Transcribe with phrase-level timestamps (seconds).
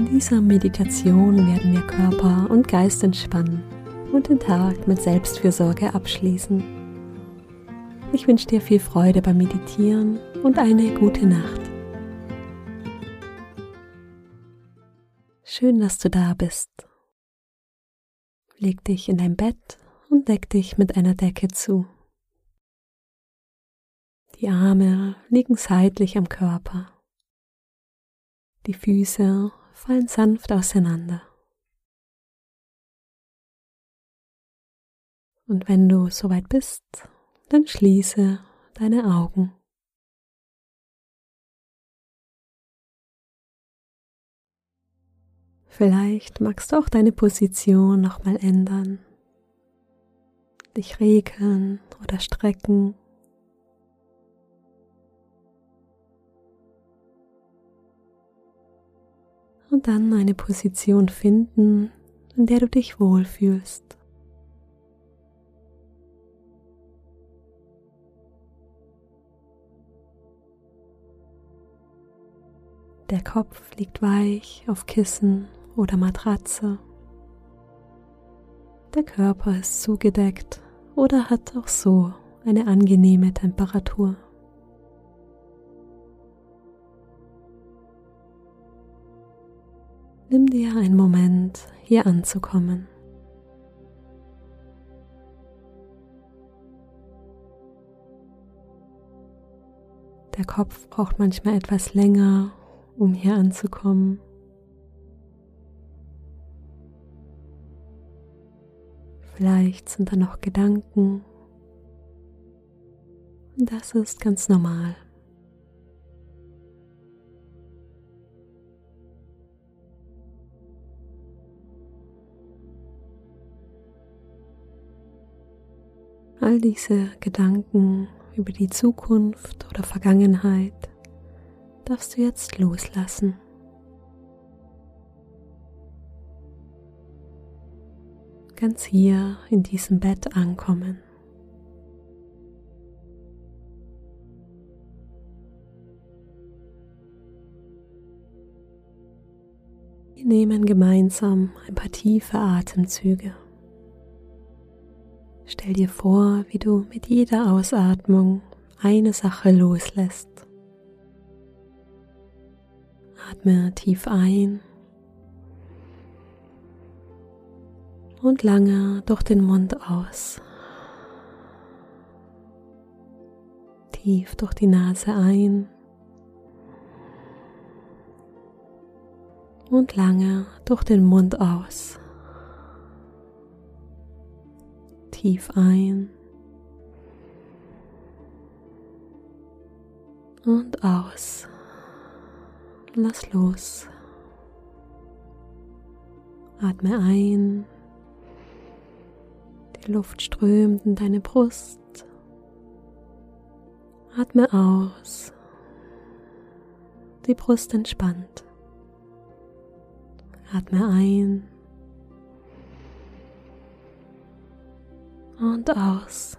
[0.00, 3.62] In dieser Meditation werden wir Körper und Geist entspannen
[4.14, 6.64] und den Tag mit Selbstfürsorge abschließen.
[8.14, 11.60] Ich wünsche dir viel Freude beim Meditieren und eine gute Nacht.
[15.44, 16.70] Schön, dass du da bist.
[18.56, 19.76] Leg dich in dein Bett
[20.08, 21.84] und deck dich mit einer Decke zu.
[24.36, 26.90] Die Arme liegen seitlich am Körper.
[28.66, 31.22] Die Füße fallen sanft auseinander.
[35.46, 36.84] Und wenn du soweit bist,
[37.48, 39.54] dann schließe deine Augen.
[45.66, 48.98] Vielleicht magst du auch deine Position nochmal ändern,
[50.76, 52.99] dich regeln oder strecken.
[59.70, 61.90] Und dann eine Position finden,
[62.36, 63.96] in der du dich wohlfühlst.
[73.10, 76.78] Der Kopf liegt weich auf Kissen oder Matratze.
[78.94, 80.60] Der Körper ist zugedeckt
[80.94, 82.12] oder hat auch so
[82.44, 84.16] eine angenehme Temperatur.
[90.32, 92.86] Nimm dir einen Moment, hier anzukommen.
[100.38, 102.52] Der Kopf braucht manchmal etwas länger,
[102.96, 104.20] um hier anzukommen.
[109.34, 111.24] Vielleicht sind da noch Gedanken.
[113.58, 114.94] Und das ist ganz normal.
[126.42, 130.72] All diese Gedanken über die Zukunft oder Vergangenheit
[131.84, 133.34] darfst du jetzt loslassen.
[138.56, 140.98] Ganz hier in diesem Bett ankommen.
[150.14, 153.34] Wir nehmen gemeinsam ein paar tiefe Atemzüge.
[155.52, 158.40] Stell dir vor, wie du mit jeder Ausatmung
[158.80, 160.28] eine Sache loslässt.
[163.28, 164.60] Atme tief ein
[168.22, 170.40] und lange durch den Mund aus.
[173.90, 175.68] Tief durch die Nase ein
[179.68, 181.98] und lange durch den Mund aus.
[185.20, 186.08] Tief ein
[190.46, 191.46] und aus.
[192.94, 193.86] Lass los.
[196.62, 197.66] Atme ein.
[199.76, 202.06] Die Luft strömt in deine Brust.
[204.16, 205.34] Atme aus.
[207.26, 208.42] Die Brust entspannt.
[210.50, 211.46] Atme ein.
[215.40, 216.36] Und aus.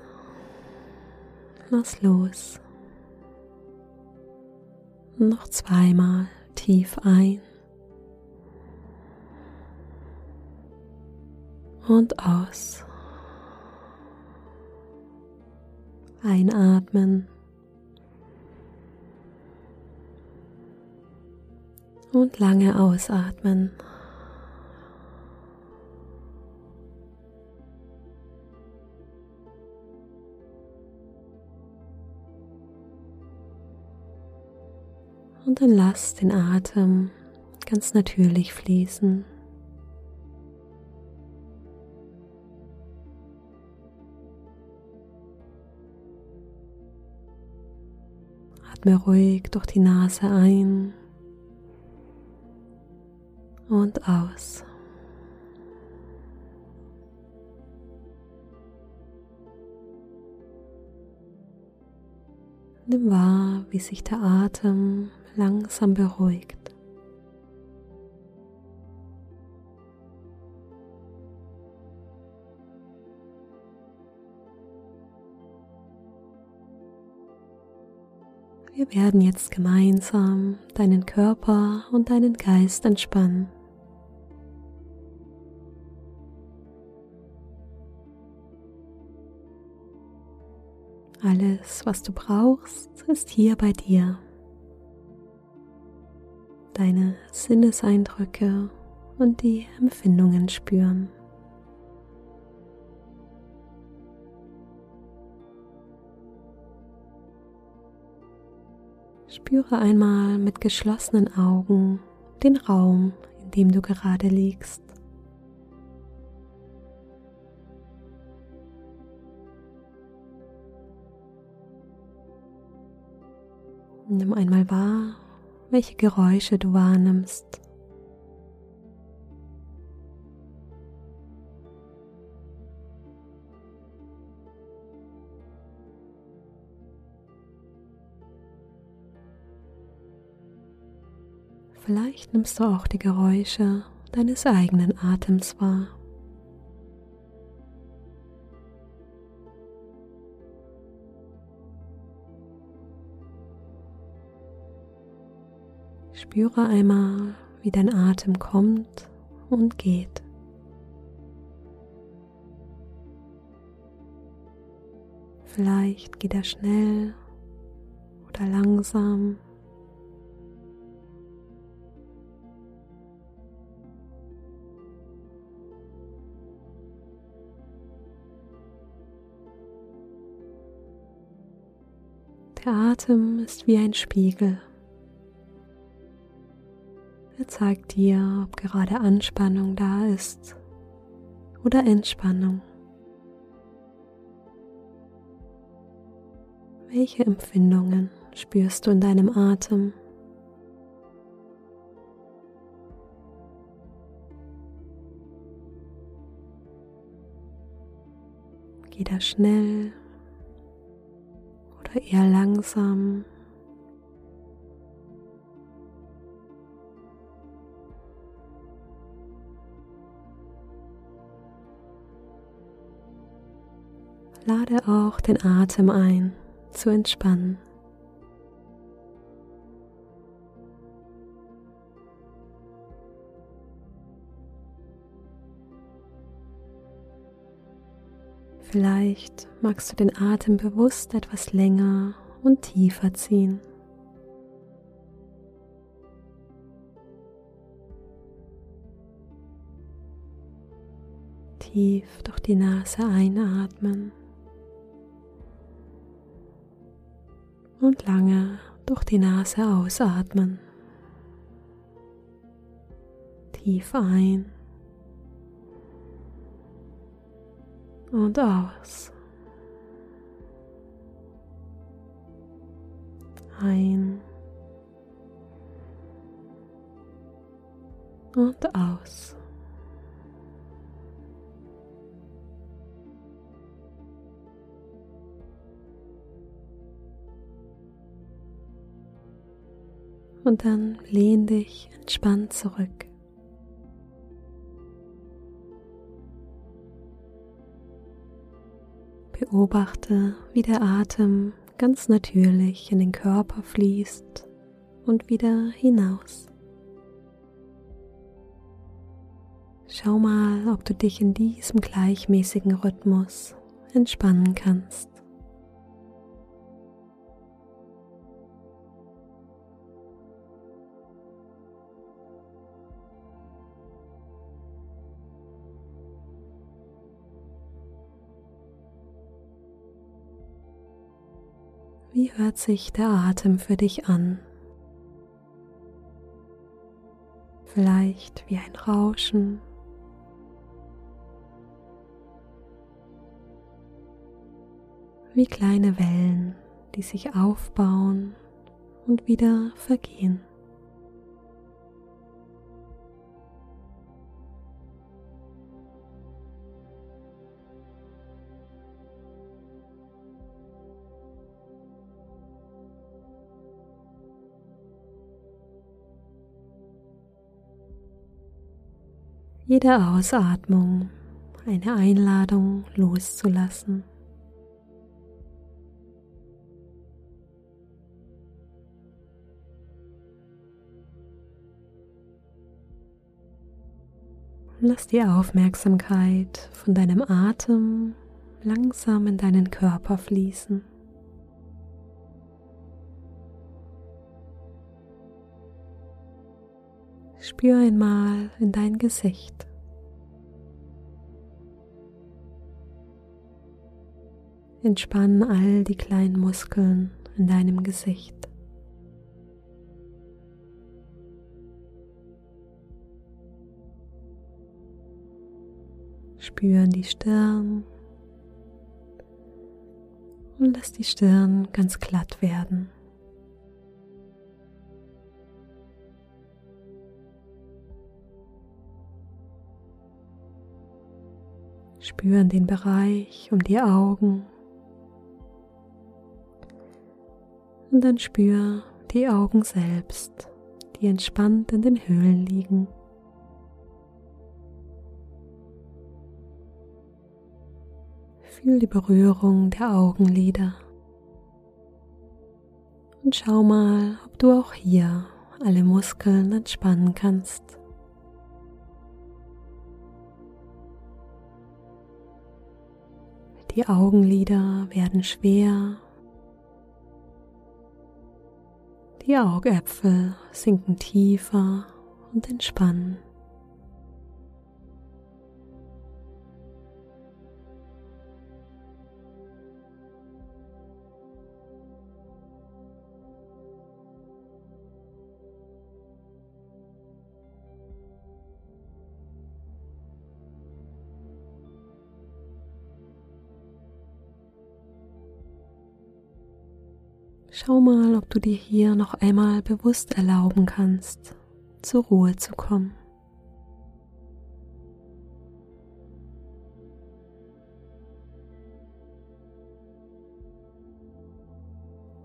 [1.69, 2.59] Lass los.
[5.17, 7.41] Noch zweimal tief ein
[11.87, 12.84] und aus.
[16.23, 17.28] Einatmen
[22.14, 23.72] und lange ausatmen.
[35.51, 37.11] Und dann lass den Atem
[37.69, 39.25] ganz natürlich fließen.
[48.71, 50.93] Atme ruhig durch die Nase ein
[53.67, 54.63] und aus.
[62.85, 66.75] Nimm wahr, wie sich der Atem langsam beruhigt.
[78.73, 83.47] Wir werden jetzt gemeinsam deinen Körper und deinen Geist entspannen.
[91.22, 94.17] Alles, was du brauchst, ist hier bei dir.
[96.81, 98.67] Deine Sinneseindrücke
[99.19, 101.09] und die Empfindungen spüren.
[109.28, 111.99] Spüre einmal mit geschlossenen Augen
[112.41, 113.13] den Raum,
[113.43, 114.81] in dem du gerade liegst.
[124.09, 125.21] Nimm einmal wahr,
[125.72, 127.62] welche Geräusche du wahrnimmst.
[141.84, 145.88] Vielleicht nimmst du auch die Geräusche deines eigenen Atems wahr.
[156.22, 157.34] Spüre einmal,
[157.64, 159.09] wie dein Atem kommt
[159.50, 160.22] und geht.
[165.46, 167.16] Vielleicht geht er schnell
[168.29, 169.38] oder langsam.
[182.64, 184.59] Der Atem ist wie ein Spiegel.
[187.51, 190.55] Zeigt dir, ob gerade Anspannung da ist
[191.65, 192.61] oder Entspannung.
[196.87, 199.91] Welche Empfindungen spürst du in deinem Atem?
[208.91, 209.91] Geht er schnell
[211.81, 213.25] oder eher langsam?
[224.51, 226.33] Lade auch den Atem ein,
[226.71, 227.57] zu entspannen.
[238.59, 243.61] Vielleicht magst du den Atem bewusst etwas länger und tiefer ziehen.
[251.59, 254.11] Tief durch die Nase einatmen.
[257.81, 260.60] Und lange durch die Nase ausatmen.
[263.51, 264.51] Tief ein
[268.12, 269.12] und aus.
[273.60, 274.22] Ein
[278.36, 279.36] und aus.
[290.43, 293.07] Und dann lehn dich entspannt zurück.
[299.39, 304.48] Beobachte, wie der Atem ganz natürlich in den Körper fließt
[305.05, 306.48] und wieder hinaus.
[309.88, 313.55] Schau mal, ob du dich in diesem gleichmäßigen Rhythmus
[313.93, 315.11] entspannen kannst.
[332.22, 334.38] Wie hört sich der Atem für dich an?
[337.74, 339.60] Vielleicht wie ein Rauschen.
[345.34, 346.56] Wie kleine Wellen,
[346.94, 348.36] die sich aufbauen
[349.08, 350.42] und wieder vergehen.
[369.72, 371.10] Jede Ausatmung
[371.66, 374.04] eine Einladung loszulassen.
[384.82, 388.13] Lass die Aufmerksamkeit von deinem Atem
[388.63, 390.90] langsam in deinen Körper fließen.
[397.62, 399.68] Spür einmal in dein Gesicht.
[404.82, 408.50] Entspann all die kleinen Muskeln in deinem Gesicht.
[416.39, 417.84] Spüren die Stirn
[420.58, 422.89] und lass die Stirn ganz glatt werden.
[432.22, 434.46] Spüren den Bereich um die Augen
[437.90, 440.48] und dann spür die Augen selbst,
[440.96, 442.88] die entspannt in den Höhlen liegen.
[448.44, 450.75] Fühl die Berührung der Augenlider
[453.24, 455.25] und schau mal, ob du auch hier
[455.66, 457.81] alle Muskeln entspannen kannst.
[463.75, 465.98] Die Augenlider werden schwer
[469.25, 471.86] Die Augäpfel sinken tiefer
[472.34, 473.18] und entspannen.
[497.53, 501.36] Schau mal, ob du dir hier noch einmal bewusst erlauben kannst,
[501.81, 502.93] zur Ruhe zu kommen.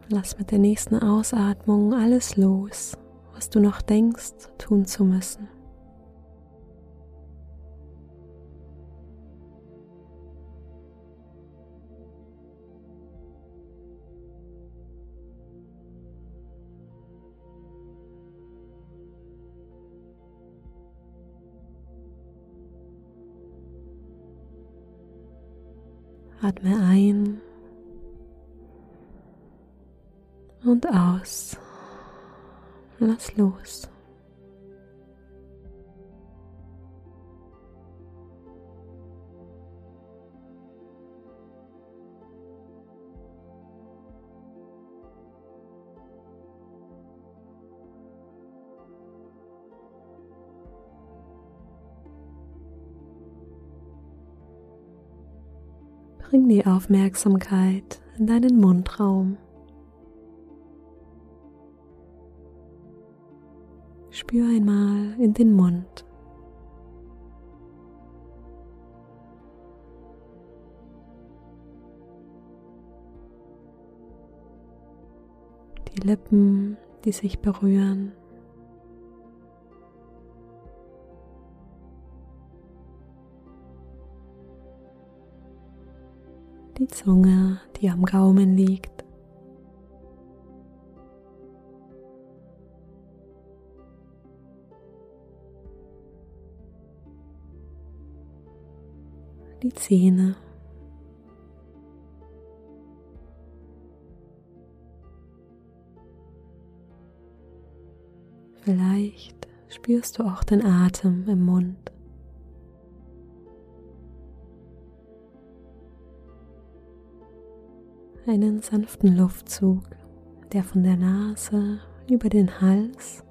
[0.09, 2.97] Lass mit der nächsten Ausatmung alles los,
[3.35, 5.49] was du noch denkst tun zu müssen.
[26.57, 27.41] Atme ein
[30.65, 31.57] und aus.
[32.99, 33.89] Lass los.
[56.29, 59.37] Bring die Aufmerksamkeit in deinen Mundraum.
[64.11, 66.05] Spür einmal in den Mund.
[75.95, 78.11] Die Lippen, die sich berühren.
[86.87, 89.05] Die Zunge, die am Gaumen liegt.
[99.63, 100.37] Die Zähne.
[108.63, 111.86] Vielleicht spürst du auch den Atem im Mund.
[118.29, 119.83] Einen sanften Luftzug,
[120.53, 121.79] der von der Nase
[122.11, 123.23] über den Hals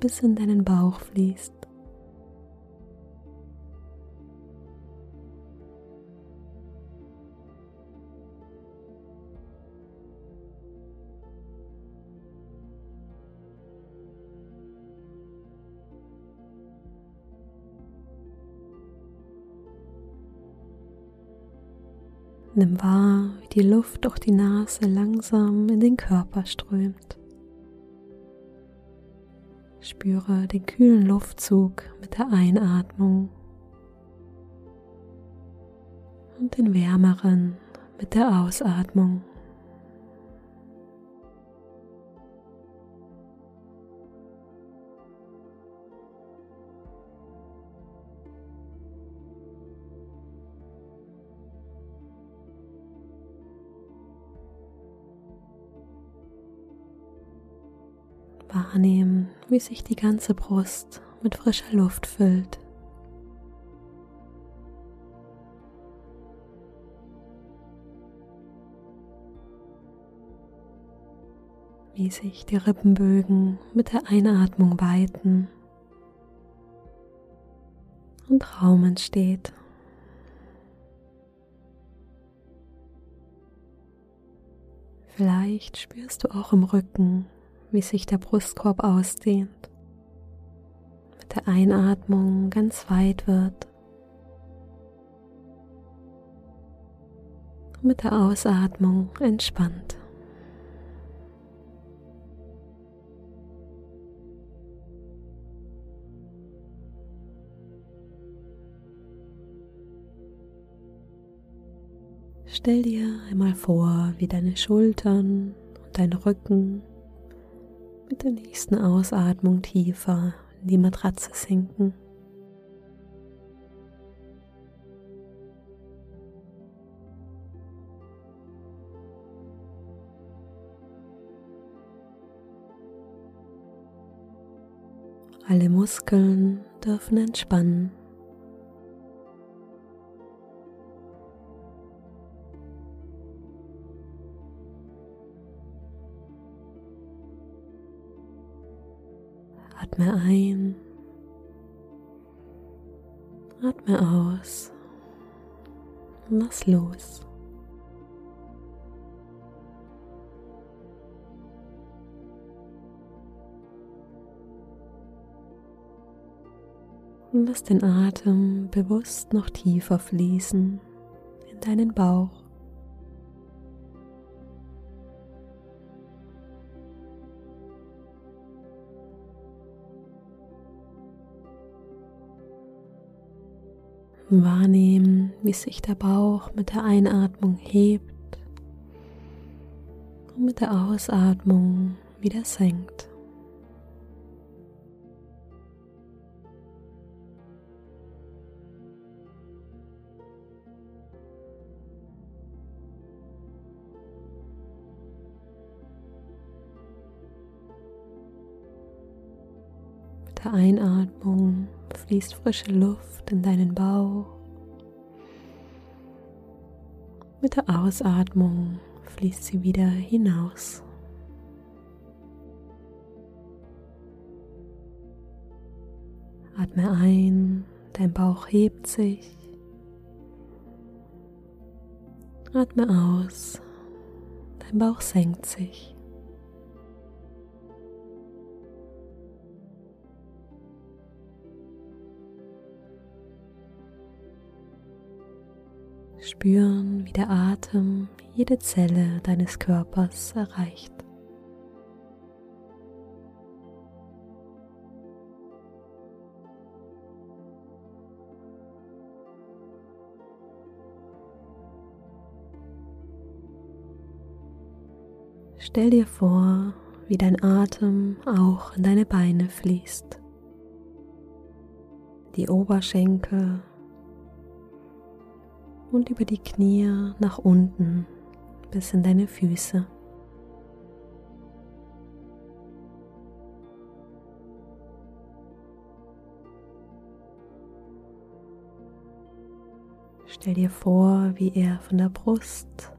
[0.00, 1.52] bis in deinen Bauch fließt.
[22.58, 27.18] Nimm wahr, die Luft durch die Nase langsam in den Körper strömt.
[29.80, 33.30] Spüre den kühlen Luftzug mit der Einatmung
[36.38, 37.56] und den wärmeren
[37.98, 39.22] mit der Ausatmung.
[58.76, 62.58] Wahrnehmen, wie sich die ganze Brust mit frischer Luft füllt.
[71.94, 75.48] Wie sich die Rippenbögen mit der Einatmung weiten
[78.28, 79.54] und Raum entsteht.
[85.06, 87.24] Vielleicht spürst du auch im Rücken,
[87.70, 89.70] wie sich der Brustkorb ausdehnt,
[91.18, 93.68] mit der Einatmung ganz weit wird
[97.76, 99.96] und mit der Ausatmung entspannt.
[112.48, 115.54] Stell dir einmal vor, wie deine Schultern
[115.84, 116.82] und dein Rücken
[118.08, 121.94] mit der nächsten Ausatmung tiefer in die Matratze sinken.
[135.48, 137.92] Alle Muskeln dürfen entspannen.
[149.86, 150.74] Atme ein,
[153.62, 154.72] atme aus,
[156.28, 157.24] lass los.
[167.32, 170.80] Lass den Atem bewusst noch tiefer fließen
[171.48, 172.45] in deinen Bauch.
[184.28, 188.38] Wahrnehmen, wie sich der Bauch mit der Einatmung hebt
[190.36, 193.08] und mit der Ausatmung wieder senkt.
[210.26, 214.26] Mit der Einatmung fließt frische Luft in deinen Bauch.
[217.40, 218.78] Mit der Ausatmung
[219.16, 220.82] fließt sie wieder hinaus.
[226.56, 229.36] Atme ein, dein Bauch hebt sich.
[232.54, 233.60] Atme aus,
[234.58, 235.95] dein Bauch senkt sich.
[246.46, 250.92] Spüren, wie der Atem jede Zelle deines Körpers erreicht.
[265.58, 266.74] Stell dir vor,
[267.08, 270.20] wie dein Atem auch in deine Beine fließt.
[272.36, 273.62] Die Oberschenkel
[275.96, 278.06] und über die Knie nach unten
[278.70, 279.86] bis in deine Füße.
[290.26, 292.92] Stell dir vor, wie er von der Brust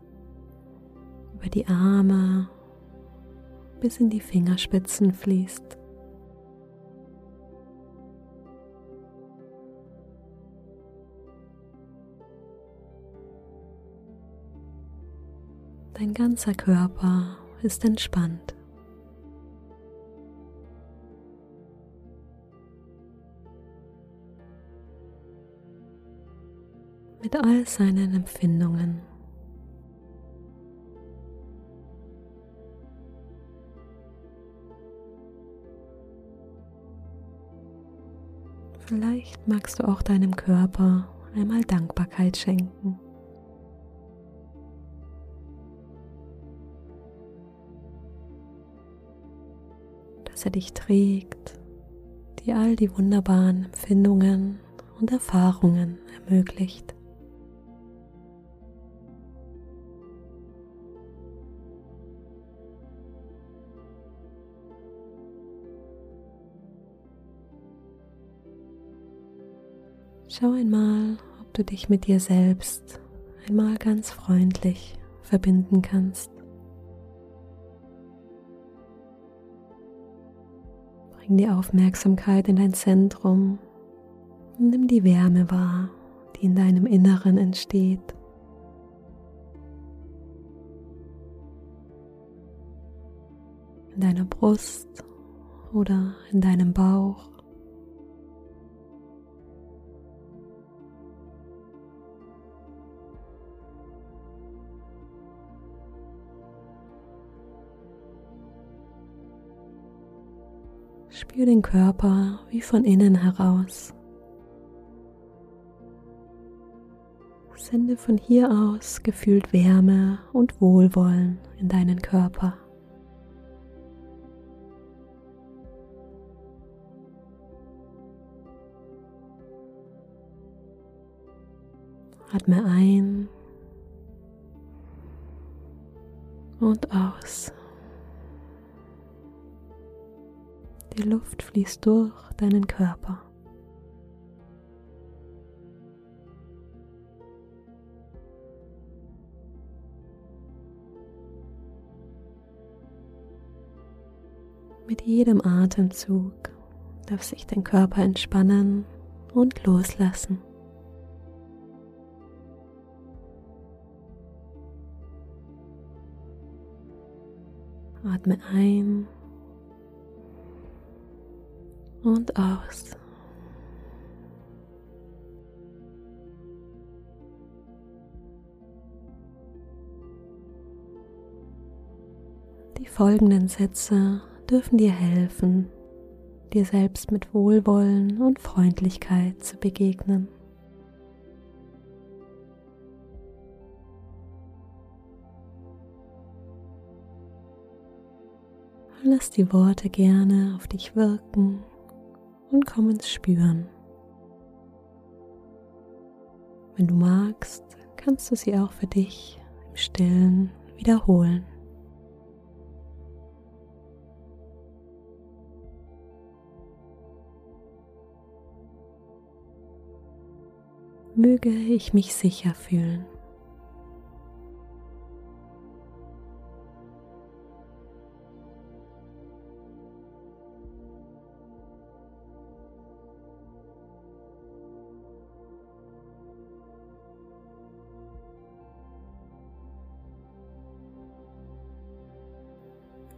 [1.35, 2.49] über die Arme
[3.79, 5.76] bis in die Fingerspitzen fließt.
[16.07, 18.55] Dein ganzer Körper ist entspannt.
[27.21, 29.01] Mit all seinen Empfindungen.
[38.79, 42.97] Vielleicht magst du auch deinem Körper einmal Dankbarkeit schenken
[50.37, 51.57] dass er dich trägt,
[52.45, 54.59] dir all die wunderbaren Empfindungen
[54.99, 56.93] und Erfahrungen ermöglicht.
[70.27, 72.99] Schau einmal, ob du dich mit dir selbst
[73.47, 76.36] einmal ganz freundlich verbinden kannst.
[81.27, 83.59] Bring die Aufmerksamkeit in dein Zentrum
[84.57, 85.89] und nimm die Wärme wahr,
[86.35, 88.15] die in deinem Inneren entsteht.
[93.93, 95.03] In deiner Brust
[95.73, 97.36] oder in deinem Bauch.
[111.37, 113.93] Spür den Körper wie von innen heraus.
[117.55, 122.57] Sende von hier aus gefühlt Wärme und Wohlwollen in deinen Körper.
[132.33, 133.29] Atme ein
[136.59, 137.51] und aus.
[140.97, 143.21] Die Luft fließt durch deinen Körper.
[154.87, 156.33] Mit jedem Atemzug
[157.05, 158.85] darf sich dein Körper entspannen
[159.33, 160.41] und loslassen.
[168.03, 169.07] Atme ein
[172.07, 172.91] und aus.
[182.77, 185.69] Die folgenden Sätze dürfen dir helfen,
[186.53, 190.29] dir selbst mit Wohlwollen und Freundlichkeit zu begegnen.
[199.03, 201.63] Lass die Worte gerne auf dich wirken
[202.51, 203.67] und komm ins Spüren.
[206.75, 207.63] Wenn du magst,
[207.95, 211.45] kannst du sie auch für dich im Stillen wiederholen.
[221.15, 223.05] Möge ich mich sicher fühlen.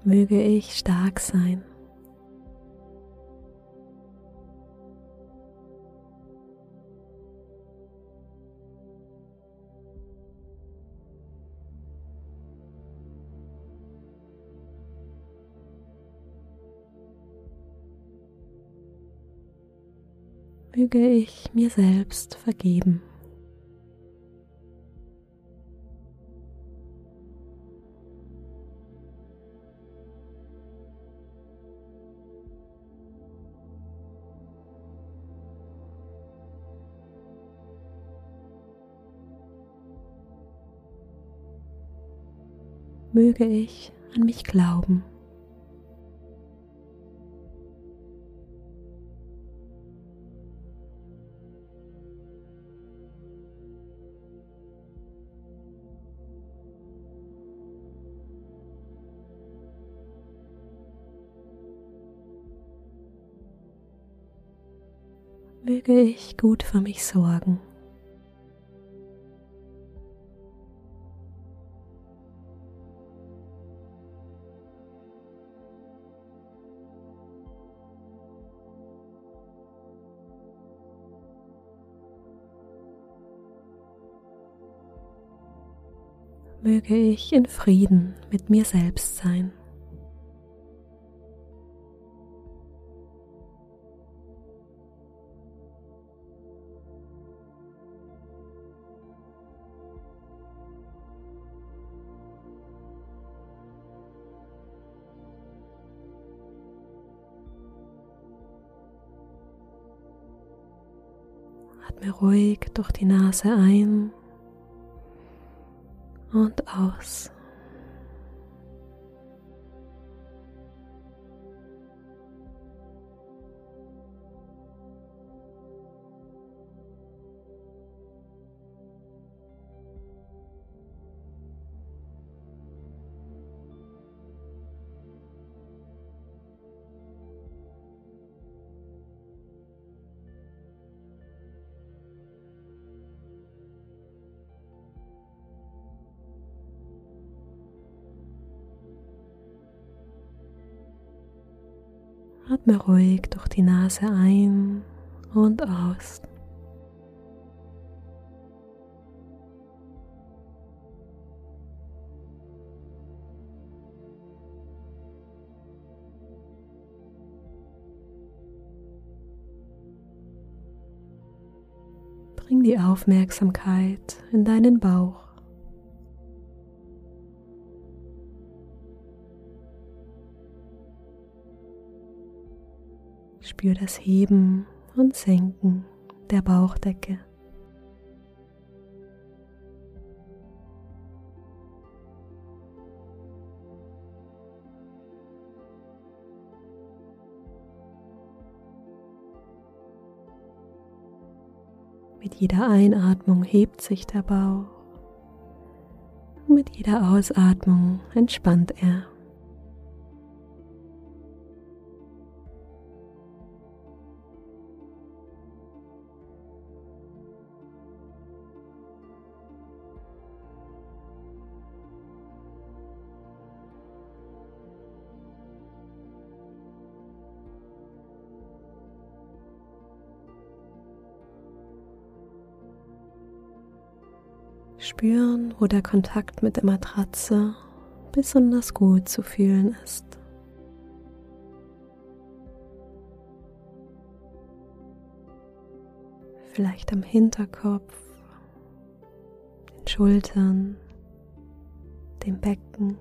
[0.10, 1.64] Möge ich stark sein.
[20.76, 23.04] Möge ich mir selbst vergeben.
[43.20, 45.04] Möge ich an mich glauben.
[65.66, 67.60] Möge ich gut für mich sorgen.
[86.90, 89.52] möge ich in Frieden mit mir selbst sein.
[111.88, 114.12] Atme ruhig durch die Nase ein
[116.34, 117.32] und aus.
[152.70, 154.84] Atme ruhig durch die Nase ein
[155.34, 156.22] und aus.
[172.36, 175.29] Bring die Aufmerksamkeit in deinen Bauch.
[183.60, 185.84] Spür das Heben und Senken
[186.30, 187.20] der Bauchdecke.
[202.22, 204.68] Mit jeder Einatmung hebt sich der Bauch
[206.48, 209.19] mit jeder Ausatmung entspannt er.
[234.80, 237.54] Spüren, wo der Kontakt mit der Matratze
[238.14, 240.06] besonders gut zu fühlen ist.
[246.54, 247.94] Vielleicht am Hinterkopf,
[249.78, 250.78] den Schultern,
[252.26, 252.98] dem Becken.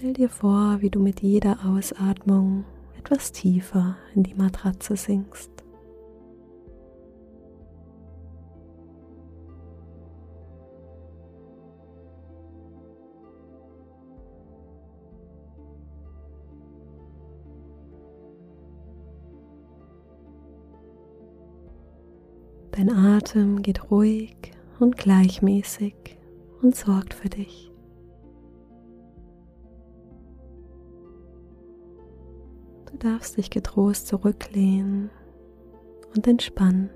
[0.00, 2.64] Stell dir vor, wie du mit jeder Ausatmung
[2.98, 5.50] etwas tiefer in die Matratze sinkst.
[22.72, 24.34] Dein Atem geht ruhig
[24.78, 26.16] und gleichmäßig
[26.62, 27.69] und sorgt für dich.
[33.00, 35.10] Darfst dich getrost zurücklehnen
[36.14, 36.90] und entspannen.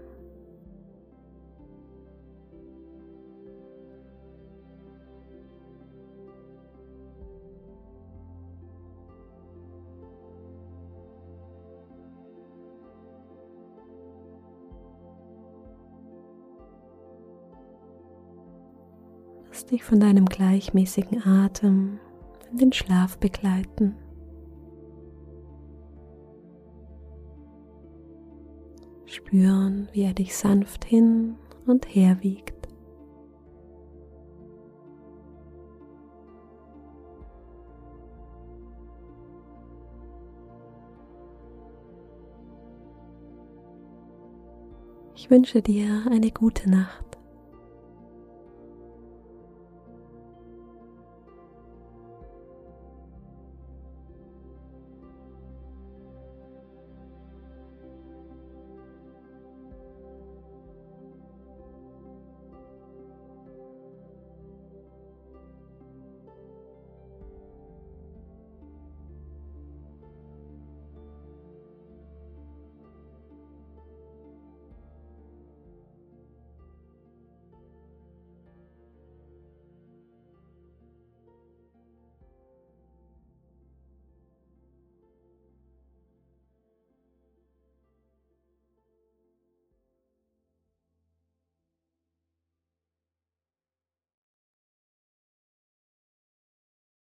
[19.49, 22.01] Lass dich von deinem gleichmäßigen Atem
[22.51, 23.97] in den Schlaf begleiten.
[29.35, 31.35] Spüren, wie er dich sanft hin
[31.66, 32.68] und her wiegt.
[45.16, 47.13] Ich wünsche dir eine gute Nacht.